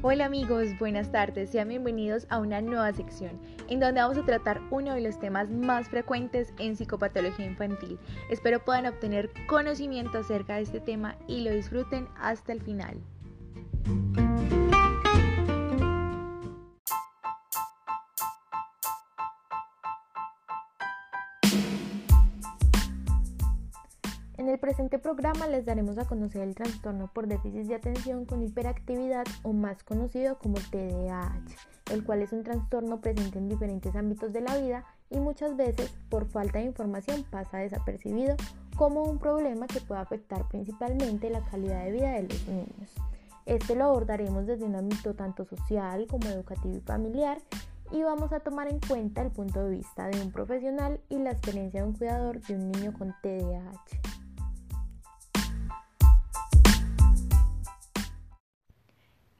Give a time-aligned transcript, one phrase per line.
[0.00, 3.32] Hola amigos, buenas tardes, sean bienvenidos a una nueva sección
[3.66, 7.98] en donde vamos a tratar uno de los temas más frecuentes en psicopatología infantil.
[8.30, 12.96] Espero puedan obtener conocimiento acerca de este tema y lo disfruten hasta el final.
[24.58, 29.24] El presente programa les daremos a conocer el trastorno por déficit de atención con hiperactividad
[29.44, 31.44] o más conocido como TDAH,
[31.92, 35.94] el cual es un trastorno presente en diferentes ámbitos de la vida y muchas veces
[36.08, 38.34] por falta de información pasa desapercibido
[38.76, 42.90] como un problema que puede afectar principalmente la calidad de vida de los niños.
[43.46, 47.38] Este lo abordaremos desde un ámbito tanto social como educativo y familiar
[47.92, 51.30] y vamos a tomar en cuenta el punto de vista de un profesional y la
[51.30, 54.07] experiencia de un cuidador de un niño con TDAH.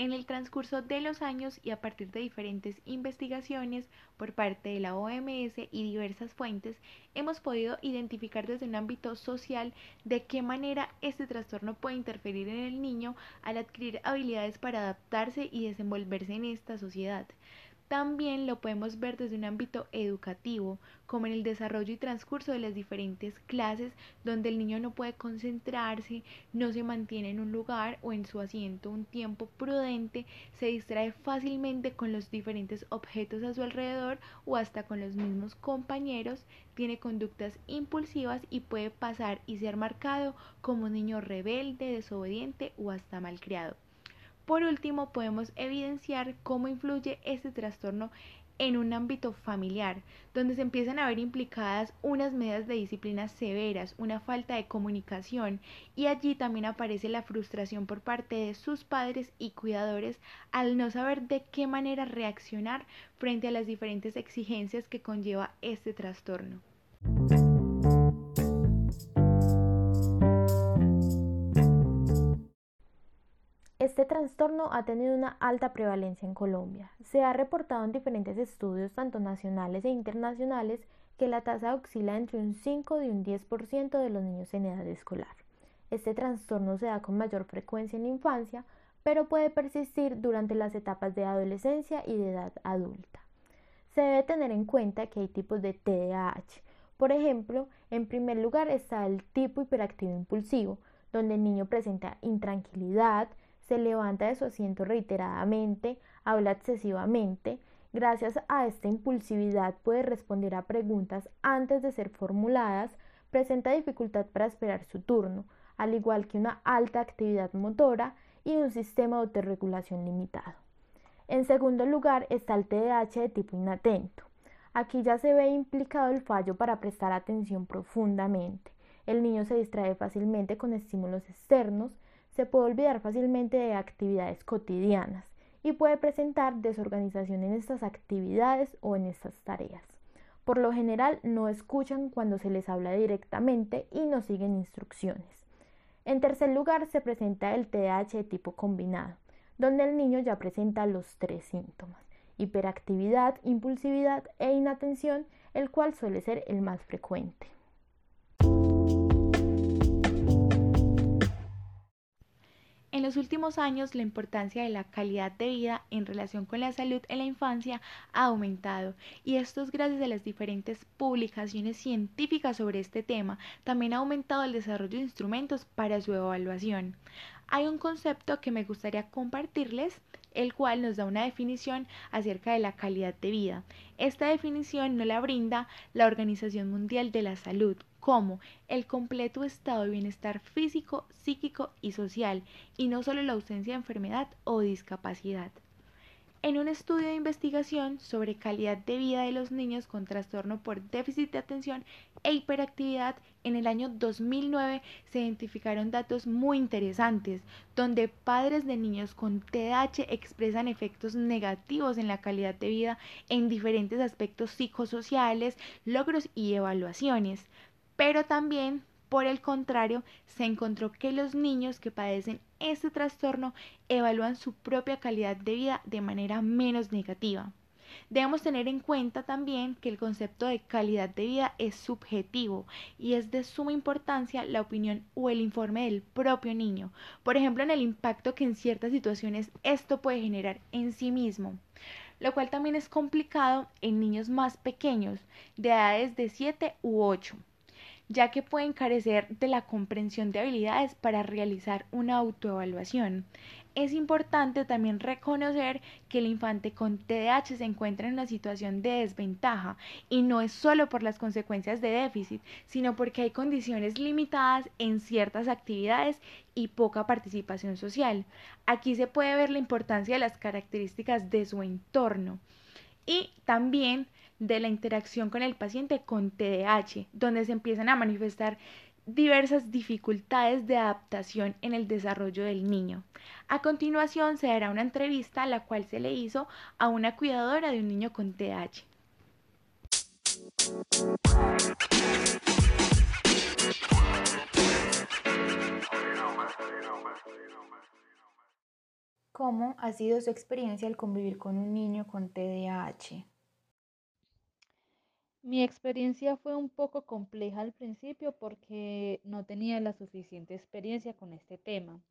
[0.01, 4.79] En el transcurso de los años y a partir de diferentes investigaciones por parte de
[4.79, 6.77] la OMS y diversas fuentes,
[7.17, 12.61] hemos podido identificar desde un ámbito social de qué manera este trastorno puede interferir en
[12.61, 17.27] el niño al adquirir habilidades para adaptarse y desenvolverse en esta sociedad.
[17.89, 22.59] También lo podemos ver desde un ámbito educativo, como en el desarrollo y transcurso de
[22.59, 23.95] las diferentes clases,
[24.25, 26.23] donde el niño no puede concentrarse,
[26.53, 30.27] no se mantiene en un lugar o en su asiento un tiempo prudente,
[30.61, 35.55] se distrae fácilmente con los diferentes objetos a su alrededor o hasta con los mismos
[35.55, 36.45] compañeros,
[36.75, 42.91] tiene conductas impulsivas y puede pasar y ser marcado como un niño rebelde, desobediente o
[42.91, 43.79] hasta malcriado.
[44.49, 48.11] Por último, podemos evidenciar cómo influye este trastorno
[48.57, 50.01] en un ámbito familiar,
[50.33, 55.61] donde se empiezan a ver implicadas unas medidas de disciplina severas, una falta de comunicación
[55.95, 60.19] y allí también aparece la frustración por parte de sus padres y cuidadores
[60.51, 62.87] al no saber de qué manera reaccionar
[63.19, 66.63] frente a las diferentes exigencias que conlleva este trastorno.
[73.99, 76.93] Este trastorno ha tenido una alta prevalencia en Colombia.
[77.03, 80.79] Se ha reportado en diferentes estudios, tanto nacionales e internacionales,
[81.19, 84.87] que la tasa oscila entre un 5 y un 10% de los niños en edad
[84.87, 85.35] escolar.
[85.91, 88.65] Este trastorno se da con mayor frecuencia en la infancia,
[89.03, 93.19] pero puede persistir durante las etapas de adolescencia y de edad adulta.
[93.97, 96.63] Se debe tener en cuenta que hay tipos de TDAH.
[96.99, 100.79] Por ejemplo, en primer lugar está el tipo hiperactivo impulsivo,
[101.13, 103.29] donde el niño presenta intranquilidad,
[103.69, 107.59] se levanta de su asiento reiteradamente, habla excesivamente.
[107.93, 112.97] Gracias a esta impulsividad puede responder a preguntas antes de ser formuladas,
[113.31, 115.45] presenta dificultad para esperar su turno,
[115.77, 118.15] al igual que una alta actividad motora
[118.45, 120.55] y un sistema de autorregulación limitado.
[121.29, 124.25] En segundo lugar está el TDAH de tipo inatento.
[124.73, 128.73] Aquí ya se ve implicado el fallo para prestar atención profundamente.
[129.05, 131.99] El niño se distrae fácilmente con estímulos externos,
[132.39, 135.25] se puede olvidar fácilmente de actividades cotidianas
[135.65, 139.83] y puede presentar desorganización en estas actividades o en estas tareas.
[140.45, 145.49] Por lo general no escuchan cuando se les habla directamente y no siguen instrucciones.
[146.05, 149.17] En tercer lugar se presenta el TDAH de tipo combinado,
[149.59, 152.05] donde el niño ya presenta los tres síntomas,
[152.37, 157.58] hiperactividad, impulsividad e inatención, el cual suele ser el más frecuente.
[162.99, 166.73] En los últimos años, la importancia de la calidad de vida en relación con la
[166.73, 167.81] salud en la infancia
[168.13, 173.39] ha aumentado y esto es gracias a las diferentes publicaciones científicas sobre este tema.
[173.63, 176.97] También ha aumentado el desarrollo de instrumentos para su evaluación.
[177.47, 180.01] Hay un concepto que me gustaría compartirles
[180.35, 183.63] el cual nos da una definición acerca de la calidad de vida.
[183.97, 189.85] Esta definición no la brinda la Organización Mundial de la Salud como el completo estado
[189.85, 192.43] de bienestar físico, psíquico y social,
[192.77, 195.51] y no solo la ausencia de enfermedad o discapacidad.
[196.41, 200.81] En un estudio de investigación sobre calidad de vida de los niños con trastorno por
[200.81, 201.85] déficit de atención
[202.23, 204.81] e hiperactividad, en el año 2009
[205.11, 207.43] se identificaron datos muy interesantes,
[207.75, 213.49] donde padres de niños con TDAH expresan efectos negativos en la calidad de vida en
[213.49, 217.49] diferentes aspectos psicosociales, logros y evaluaciones.
[217.99, 223.55] Pero también por el contrario, se encontró que los niños que padecen este trastorno
[223.89, 227.51] evalúan su propia calidad de vida de manera menos negativa.
[228.11, 232.67] Debemos tener en cuenta también que el concepto de calidad de vida es subjetivo
[232.99, 236.93] y es de suma importancia la opinión o el informe del propio niño,
[237.23, 241.59] por ejemplo en el impacto que en ciertas situaciones esto puede generar en sí mismo,
[242.21, 245.19] lo cual también es complicado en niños más pequeños,
[245.57, 247.37] de edades de 7 u 8
[248.09, 253.27] ya que pueden carecer de la comprensión de habilidades para realizar una autoevaluación
[253.83, 258.91] es importante también reconocer que el infante con TDAH se encuentra en una situación de
[258.91, 259.77] desventaja
[260.09, 264.99] y no es solo por las consecuencias de déficit, sino porque hay condiciones limitadas en
[264.99, 266.21] ciertas actividades
[266.57, 268.25] y poca participación social.
[268.67, 272.41] Aquí se puede ver la importancia de las características de su entorno
[273.07, 274.09] y también
[274.39, 278.59] de la interacción con el paciente con TDAH, donde se empiezan a manifestar
[279.07, 283.05] diversas dificultades de adaptación en el desarrollo del niño.
[283.49, 286.47] A continuación se dará una entrevista la cual se le hizo
[286.79, 288.85] a una cuidadora de un niño con TH.
[299.33, 303.25] ¿Cómo ha sido su experiencia al convivir con un niño con TDAH?
[305.43, 311.33] Mi experiencia fue un poco compleja al principio porque no tenía la suficiente experiencia con
[311.33, 312.03] este tema,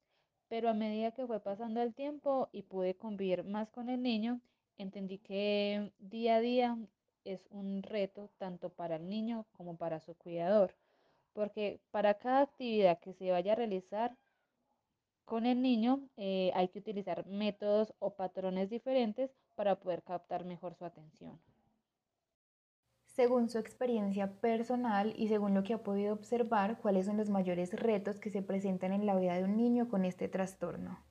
[0.47, 4.39] pero a medida que fue pasando el tiempo y pude convivir más con el niño,
[4.77, 6.77] entendí que día a día
[7.25, 10.73] es un reto tanto para el niño como para su cuidador,
[11.33, 14.15] porque para cada actividad que se vaya a realizar
[15.25, 20.75] con el niño eh, hay que utilizar métodos o patrones diferentes para poder captar mejor
[20.75, 21.37] su atención.
[23.17, 27.73] Según su experiencia personal y según lo que ha podido observar, ¿cuáles son los mayores
[27.73, 31.03] retos que se presentan en la vida de un niño con este trastorno?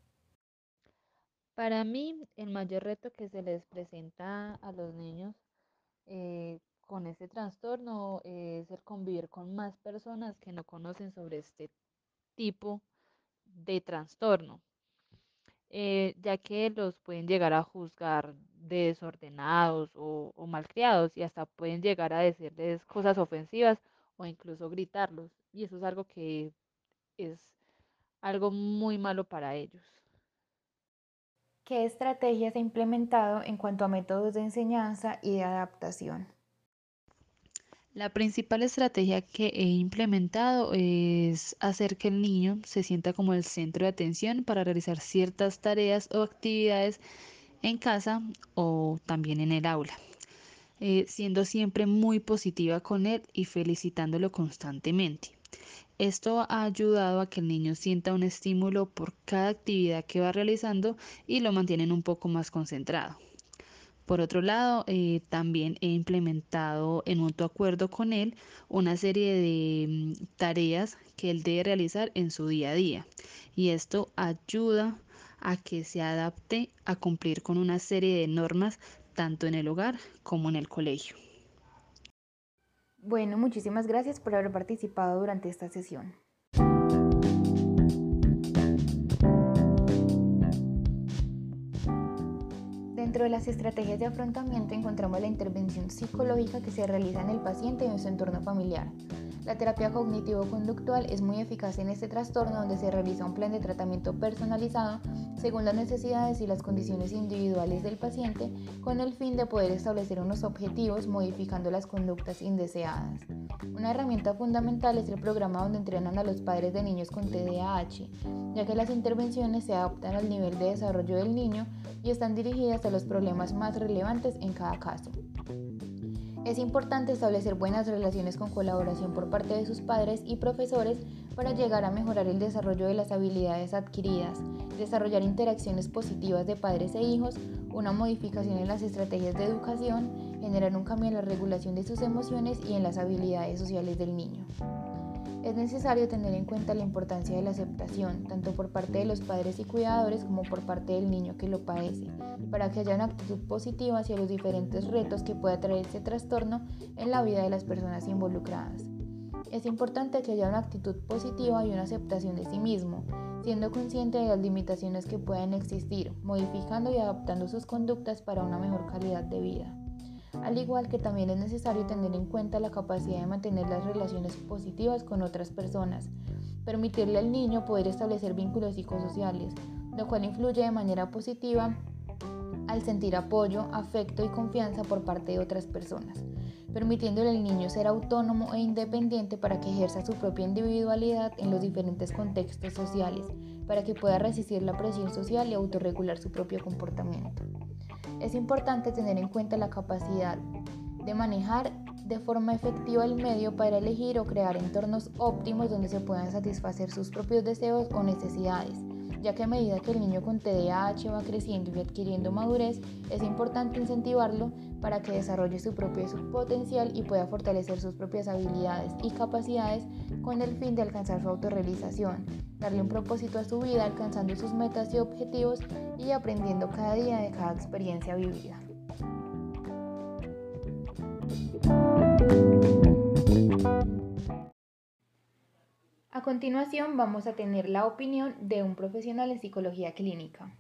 [1.57, 5.35] Para mí, el mayor reto que se les presenta a los niños
[6.07, 11.73] eh, con este trastorno es el convivir con más personas que no conocen sobre este
[12.37, 12.83] tipo
[13.47, 14.61] de trastorno.
[15.71, 18.37] Eh, ya que los pueden llegar a juzgar
[18.69, 23.79] desordenados o, o malcriados y hasta pueden llegar a decirles cosas ofensivas
[24.17, 25.31] o incluso gritarlos.
[25.53, 26.53] Y eso es algo que
[27.17, 27.41] es
[28.21, 29.83] algo muy malo para ellos.
[31.65, 36.29] ¿Qué estrategias ha implementado en cuanto a métodos de enseñanza y de adaptación?
[37.93, 43.43] La principal estrategia que he implementado es hacer que el niño se sienta como el
[43.43, 47.01] centro de atención para realizar ciertas tareas o actividades
[47.63, 48.23] en casa
[48.55, 49.99] o también en el aula,
[50.81, 55.31] eh, siendo siempre muy positiva con él y felicitándolo constantemente.
[55.99, 60.31] Esto ha ayudado a que el niño sienta un estímulo por cada actividad que va
[60.31, 63.17] realizando y lo mantienen un poco más concentrado.
[64.07, 68.37] Por otro lado, eh, también he implementado en mutuo acuerdo con él
[68.69, 73.07] una serie de mm, tareas que él debe realizar en su día a día.
[73.57, 74.97] Y esto ayuda
[75.47, 78.81] a que se adapte a cumplir con una serie de normas
[79.15, 79.95] tanto en el hogar
[80.25, 81.17] como en el colegio.
[82.99, 86.15] Bueno, muchísimas gracias por haber participado durante esta sesión.
[92.97, 97.39] Dentro de las estrategias de afrontamiento encontramos la intervención psicológica que se realiza en el
[97.39, 98.89] paciente y en su entorno familiar.
[99.47, 103.61] La terapia cognitivo-conductual es muy eficaz en este trastorno donde se realiza un plan de
[103.61, 104.99] tratamiento personalizado
[105.41, 110.19] según las necesidades y las condiciones individuales del paciente con el fin de poder establecer
[110.19, 113.21] unos objetivos modificando las conductas indeseadas.
[113.77, 118.09] Una herramienta fundamental es el programa donde entrenan a los padres de niños con TDAH,
[118.53, 121.69] ya que las intervenciones se adaptan al nivel de desarrollo del niño
[122.03, 125.13] y están dirigidas a los problemas más relevantes en cada caso.
[126.47, 130.97] Es importante establecer buenas relaciones con colaboración por parte de sus padres y profesores
[131.35, 134.39] para llegar a mejorar el desarrollo de las habilidades adquiridas,
[134.79, 137.35] desarrollar interacciones positivas de padres e hijos,
[137.73, 140.09] una modificación en las estrategias de educación,
[140.41, 144.17] generar un cambio en la regulación de sus emociones y en las habilidades sociales del
[144.17, 144.47] niño.
[145.47, 149.21] Es necesario tener en cuenta la importancia de la aceptación, tanto por parte de los
[149.21, 152.11] padres y cuidadores como por parte del niño que lo padece,
[152.51, 156.67] para que haya una actitud positiva hacia los diferentes retos que pueda traer este trastorno
[156.97, 158.83] en la vida de las personas involucradas.
[159.53, 163.05] Es importante que haya una actitud positiva y una aceptación de sí mismo,
[163.45, 168.59] siendo consciente de las limitaciones que puedan existir, modificando y adaptando sus conductas para una
[168.59, 169.86] mejor calidad de vida
[170.43, 174.35] al igual que también es necesario tener en cuenta la capacidad de mantener las relaciones
[174.37, 176.09] positivas con otras personas,
[176.65, 179.55] permitirle al niño poder establecer vínculos psicosociales,
[179.97, 181.77] lo cual influye de manera positiva
[182.69, 186.25] al sentir apoyo, afecto y confianza por parte de otras personas,
[186.73, 191.61] permitiéndole al niño ser autónomo e independiente para que ejerza su propia individualidad en los
[191.61, 193.25] diferentes contextos sociales,
[193.67, 197.43] para que pueda resistir la presión social y autorregular su propio comportamiento.
[198.21, 200.39] Es importante tener en cuenta la capacidad
[201.05, 201.73] de manejar
[202.07, 206.91] de forma efectiva el medio para elegir o crear entornos óptimos donde se puedan satisfacer
[206.91, 208.79] sus propios deseos o necesidades,
[209.23, 212.81] ya que a medida que el niño con TDAH va creciendo y adquiriendo madurez,
[213.11, 218.93] es importante incentivarlo para que desarrolle su propio potencial y pueda fortalecer sus propias habilidades
[219.03, 219.85] y capacidades
[220.23, 222.27] con el fin de alcanzar su autorrealización,
[222.59, 225.61] darle un propósito a su vida alcanzando sus metas y objetivos
[225.99, 228.61] y aprendiendo cada día de cada experiencia vivida.
[236.11, 240.51] A continuación vamos a tener la opinión de un profesional en psicología clínica.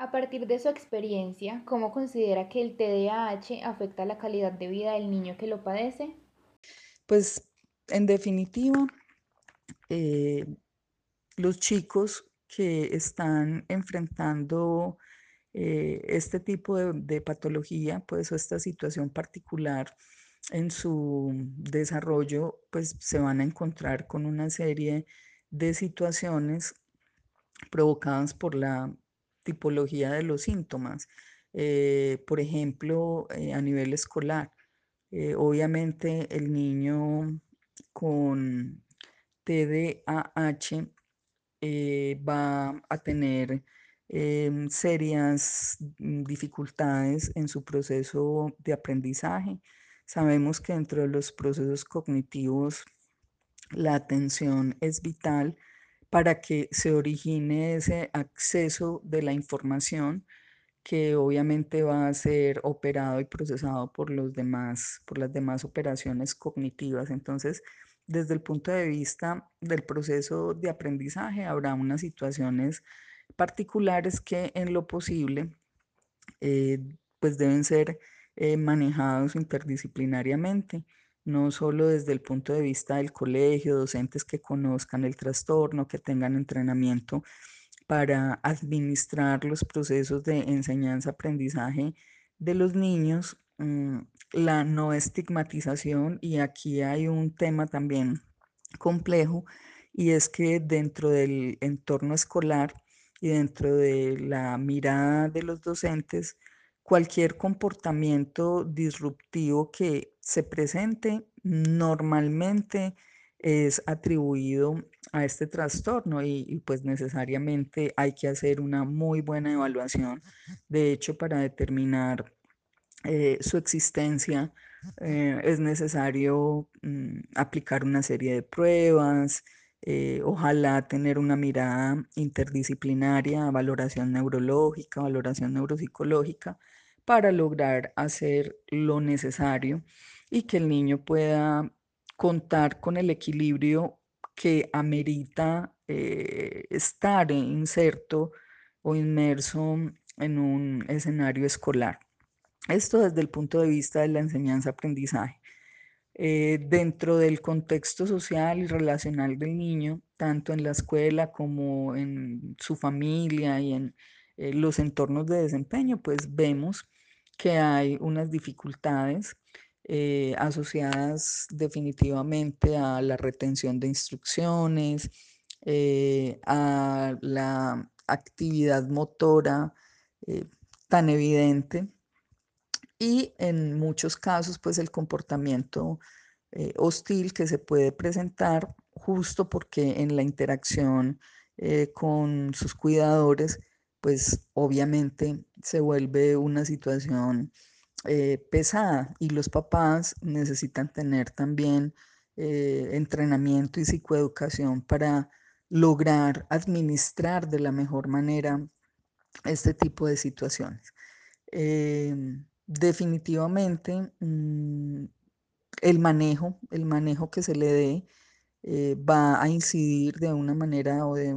[0.00, 4.94] A partir de su experiencia, ¿cómo considera que el TDAH afecta la calidad de vida
[4.94, 6.16] del niño que lo padece?
[7.04, 7.46] Pues
[7.88, 8.86] en definitiva,
[9.90, 10.46] eh,
[11.36, 14.96] los chicos que están enfrentando
[15.52, 19.94] eh, este tipo de, patología, pues o esta situación particular
[20.50, 25.04] en su desarrollo, pues se van a encontrar con una serie
[25.50, 26.74] de situaciones
[27.70, 28.96] provocadas por la
[29.42, 31.08] tipología de los síntomas.
[31.52, 34.52] Eh, por ejemplo, eh, a nivel escolar,
[35.36, 37.40] obviamente el niño
[37.92, 38.84] con
[39.44, 40.86] TDAH
[42.24, 43.64] va a tener
[44.12, 49.60] Em, serias dificultades en su proceso de aprendizaje.
[50.04, 52.84] Sabemos que dentro de los procesos cognitivos
[53.70, 55.56] la atención es vital
[56.10, 60.26] para que se origine ese acceso de la información
[60.82, 66.34] que obviamente va a ser operado y procesado por los demás, por las demás operaciones
[66.34, 67.10] cognitivas.
[67.10, 67.62] Entonces,
[68.06, 72.82] desde el punto de vista del proceso de aprendizaje, habrá unas situaciones
[73.36, 75.50] particulares que en lo posible
[76.40, 76.80] eh,
[77.20, 77.98] pues deben ser
[78.36, 80.84] eh, manejados interdisciplinariamente,
[81.30, 85.98] no solo desde el punto de vista del colegio, docentes que conozcan el trastorno, que
[85.98, 87.22] tengan entrenamiento
[87.86, 91.94] para administrar los procesos de enseñanza-aprendizaje
[92.38, 93.98] de los niños, mm,
[94.32, 98.20] la no estigmatización, y aquí hay un tema también
[98.78, 99.44] complejo,
[99.92, 102.74] y es que dentro del entorno escolar,
[103.20, 106.36] y dentro de la mirada de los docentes,
[106.90, 112.96] cualquier comportamiento disruptivo que se presente normalmente
[113.38, 114.74] es atribuido
[115.12, 120.20] a este trastorno y, pues necesariamente hay que hacer una muy buena evaluación.
[120.68, 122.32] De hecho, para determinar
[123.04, 124.52] eh, su existencia
[125.00, 129.44] eh, es necesario mm, aplicar una serie de pruebas,
[129.82, 136.58] eh, ojalá tener una mirada interdisciplinaria, valoración neurológica, valoración neuropsicológica,
[137.10, 139.82] para lograr hacer lo necesario
[140.30, 141.68] y que el niño pueda
[142.14, 143.98] contar con el equilibrio
[144.36, 148.30] que amerita eh, estar inserto
[148.82, 149.76] o inmerso
[150.18, 151.98] en un escenario escolar.
[152.68, 155.40] Esto desde el punto de vista de la enseñanza-aprendizaje.
[156.14, 162.54] Eh, dentro del contexto social y relacional del niño, tanto en la escuela como en
[162.60, 163.96] su familia y en
[164.36, 166.86] eh, los entornos de desempeño, pues vemos
[167.40, 169.36] que hay unas dificultades
[169.84, 175.10] eh, asociadas definitivamente a la retención de instrucciones,
[176.46, 179.72] a la actividad motora
[180.88, 181.88] tan evidente.
[182.98, 185.98] Y en muchos casos pues el comportamiento
[186.52, 191.20] eh, hostil que se puede presentar justo porque en la interacción
[191.56, 193.60] eh, con sus cuidadores
[194.00, 197.52] pues obviamente se vuelve una situación
[198.04, 201.94] eh, pesada y los papás necesitan tener también
[202.36, 205.28] entrenamiento y psicoeducación para
[205.68, 208.66] lograr administrar de la mejor manera
[209.44, 210.92] este tipo de situaciones.
[211.52, 215.04] Em, definitivamente mm,
[215.82, 218.06] el manejo, el manejo que se le dé
[218.62, 221.34] eh, va a incidir de una manera o de,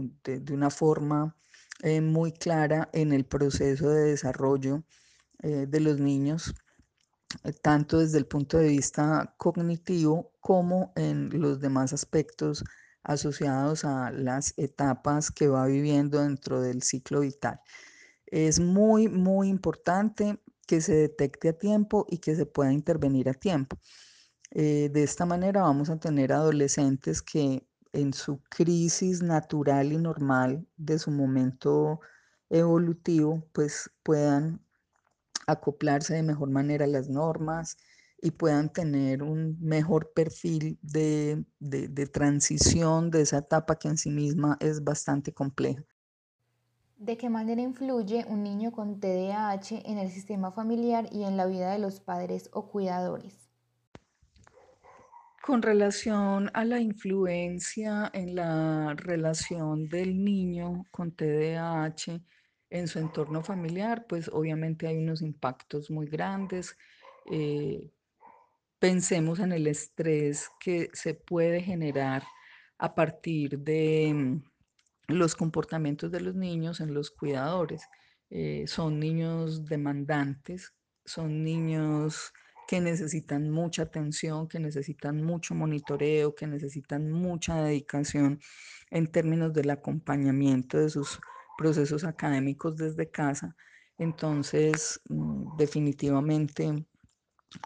[0.52, 1.36] una forma
[1.84, 4.84] eh, muy clara en el proceso de desarrollo
[5.40, 6.56] eh, de los niños,
[7.62, 12.64] tanto desde el punto de vista cognitivo como en los demás aspectos
[13.04, 17.60] asociados a las etapas que va viviendo dentro del ciclo vital.
[18.28, 23.34] Es muy, muy importante que se detecte a tiempo y que se pueda intervenir a
[23.34, 23.78] tiempo.
[24.52, 30.68] Eh, de esta manera vamos a tener adolescentes que en su crisis natural y normal
[30.78, 32.02] de su momento
[32.50, 34.62] evolutivo, pues puedan
[35.48, 37.78] acoplarse de mejor manera a las normas
[38.22, 44.10] y puedan tener un mejor perfil de, de transición de esa etapa que en sí
[44.10, 45.84] misma es bastante compleja.
[46.98, 51.46] ¿De qué manera influye un niño con TDAH en el sistema familiar y en la
[51.46, 53.53] vida de los padres o cuidadores?
[55.44, 62.22] Con relación a la influencia en la relación del niño con TDAH
[62.70, 66.78] en su entorno familiar, pues obviamente hay unos impactos muy grandes.
[67.30, 67.92] Eh,
[68.80, 72.24] pensemos en el estrés que se puede generar
[72.78, 74.44] a partir de mm,
[75.10, 77.84] los comportamientos de los niños en los cuidadores.
[78.30, 80.74] Eh, son niños demandantes,
[81.04, 82.32] son niños
[82.68, 88.40] que necesitan mucha atención, que necesitan mucho monitoreo, que necesitan mucha dedicación
[88.90, 91.20] en términos del acompañamiento de sus
[91.58, 93.56] procesos académicos desde casa.
[93.98, 96.86] Entonces, mm, definitivamente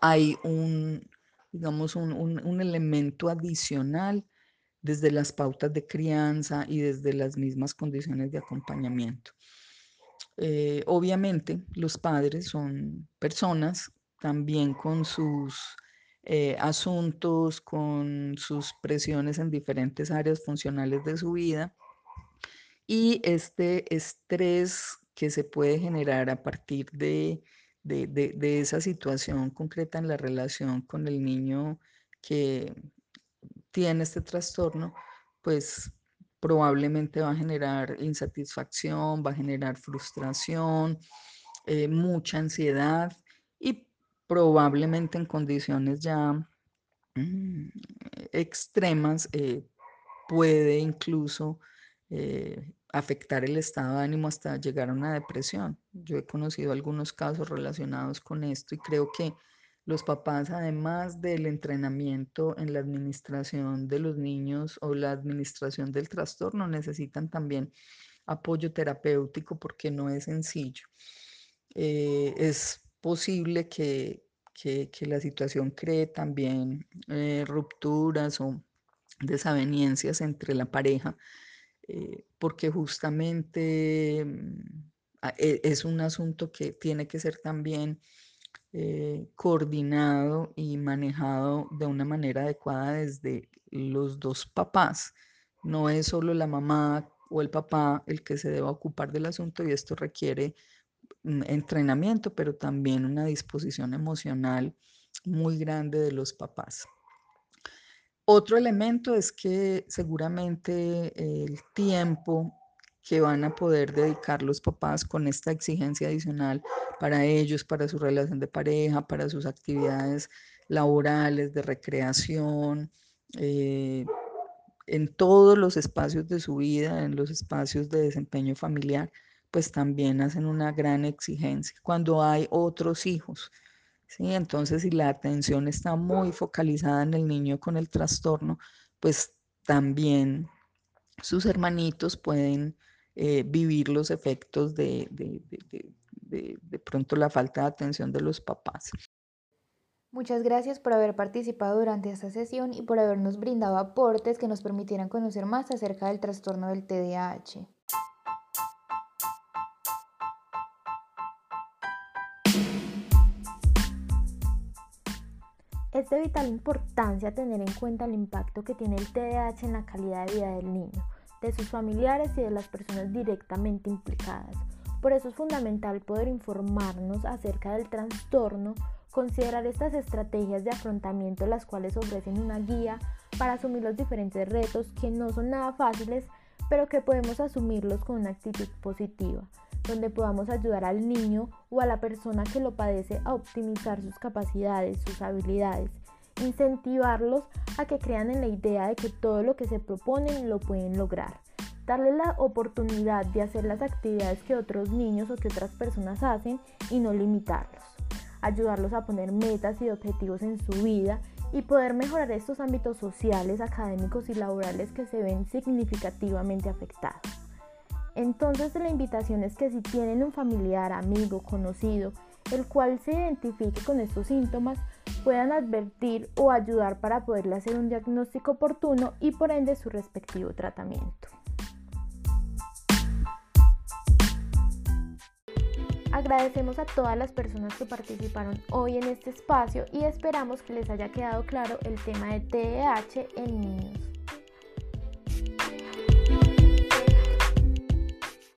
[0.01, 1.09] hay un,
[1.51, 4.25] digamos, un, elemento adicional
[4.81, 9.31] desde las pautas de crianza y desde las mismas condiciones de acompañamiento.
[10.37, 15.77] Eh, obviamente, los padres son personas también con sus
[16.23, 21.75] eh, asuntos, con sus presiones en diferentes áreas funcionales de su vida.
[22.85, 27.41] Y este estrés que se puede generar a partir de,
[27.83, 31.79] de, esa situación concreta en la relación con el niño
[32.21, 32.75] que
[33.71, 34.93] tiene este trastorno,
[35.41, 35.91] pues
[36.39, 40.99] probablemente va a generar insatisfacción, va a generar frustración,
[41.65, 43.11] eh, mucha ansiedad
[43.59, 43.86] y
[44.27, 46.33] probablemente en condiciones ya
[47.15, 47.69] mm,
[48.31, 49.65] extremas eh,
[50.27, 51.59] puede incluso
[52.09, 55.77] eh, afectar el estado de ánimo hasta llegar a una depresión.
[55.93, 59.33] Yo he conocido algunos casos relacionados con esto y creo que
[59.85, 66.09] los papás, además del entrenamiento en la administración de los niños o la administración del
[66.09, 67.71] trastorno, necesitan también
[68.25, 70.87] apoyo terapéutico porque no es sencillo.
[71.73, 74.23] Eh, es posible que,
[75.01, 78.61] la situación cree también eh, rupturas o
[79.21, 81.15] desavenencias entre la pareja,
[81.87, 84.89] eh, porque justamente mm,
[85.37, 87.99] e, es un asunto que tiene que ser también
[88.73, 95.13] eh, coordinado y manejado de una manera adecuada desde los dos papás.
[95.63, 99.63] No es solo la mamá o el papá el que se deba ocupar del asunto
[99.63, 100.55] y esto requiere
[101.47, 104.75] entrenamiento, pero también una disposición emocional
[105.25, 106.85] muy grande de los papás.
[108.25, 111.13] Otro elemento es que seguramente
[111.43, 112.53] el tiempo
[113.07, 116.61] que van a poder dedicar los papás con esta exigencia adicional
[116.99, 120.29] para ellos, para su relación de pareja, para sus actividades
[120.67, 122.91] laborales, de recreación,
[123.37, 124.05] eh,
[124.87, 129.11] en todos los espacios de su vida, en los espacios de desempeño familiar,
[129.57, 131.75] pues también hacen una gran exigencia.
[131.81, 133.51] Cuando hay otros hijos,
[134.05, 134.35] ¿sí?
[134.35, 138.59] Entonces, si la atención está muy focalizada en el niño con el trastorno,
[138.99, 139.33] pues
[139.65, 140.47] también
[141.23, 142.77] sus hermanitos pueden
[143.15, 145.41] eh, vivir los efectos de, de,
[146.11, 148.91] de, de pronto la falta de atención de los papás.
[150.11, 154.61] Muchas gracias por haber participado durante esta sesión y por habernos brindado aportes que nos
[154.61, 157.67] permitieran conocer más acerca del trastorno del TDAH.
[165.97, 169.83] Es de vital importancia tener en cuenta el impacto que tiene el TDAH en la
[169.83, 171.09] calidad de vida del niño,
[171.41, 174.55] de sus familiares y de las personas directamente implicadas.
[175.01, 178.75] Por eso es fundamental poder informarnos acerca del trastorno,
[179.09, 182.99] considerar estas estrategias de afrontamiento las cuales ofrecen una guía
[183.39, 186.27] para asumir los diferentes retos que no son nada fáciles,
[186.69, 189.41] pero que podemos asumirlos con una actitud positiva
[189.87, 194.19] donde podamos ayudar al niño o a la persona que lo padece a optimizar sus
[194.19, 195.89] capacidades, sus habilidades,
[196.43, 197.45] incentivarlos
[197.77, 200.97] a que crean en la idea de que todo lo que se proponen lo pueden
[200.97, 201.39] lograr,
[201.85, 206.59] darles la oportunidad de hacer las actividades que otros niños o que otras personas hacen
[206.89, 207.83] y no limitarlos,
[208.41, 211.21] ayudarlos a poner metas y objetivos en su vida
[211.53, 217.46] y poder mejorar estos ámbitos sociales, académicos y laborales que se ven significativamente afectados.
[218.17, 222.13] Entonces la invitación es que si tienen un familiar, amigo, conocido,
[222.51, 224.79] el cual se identifique con estos síntomas,
[225.23, 230.51] puedan advertir o ayudar para poderle hacer un diagnóstico oportuno y por ende su respectivo
[230.53, 231.27] tratamiento.
[236.11, 240.89] Agradecemos a todas las personas que participaron hoy en este espacio y esperamos que les
[240.89, 244.06] haya quedado claro el tema de TDAH en niños.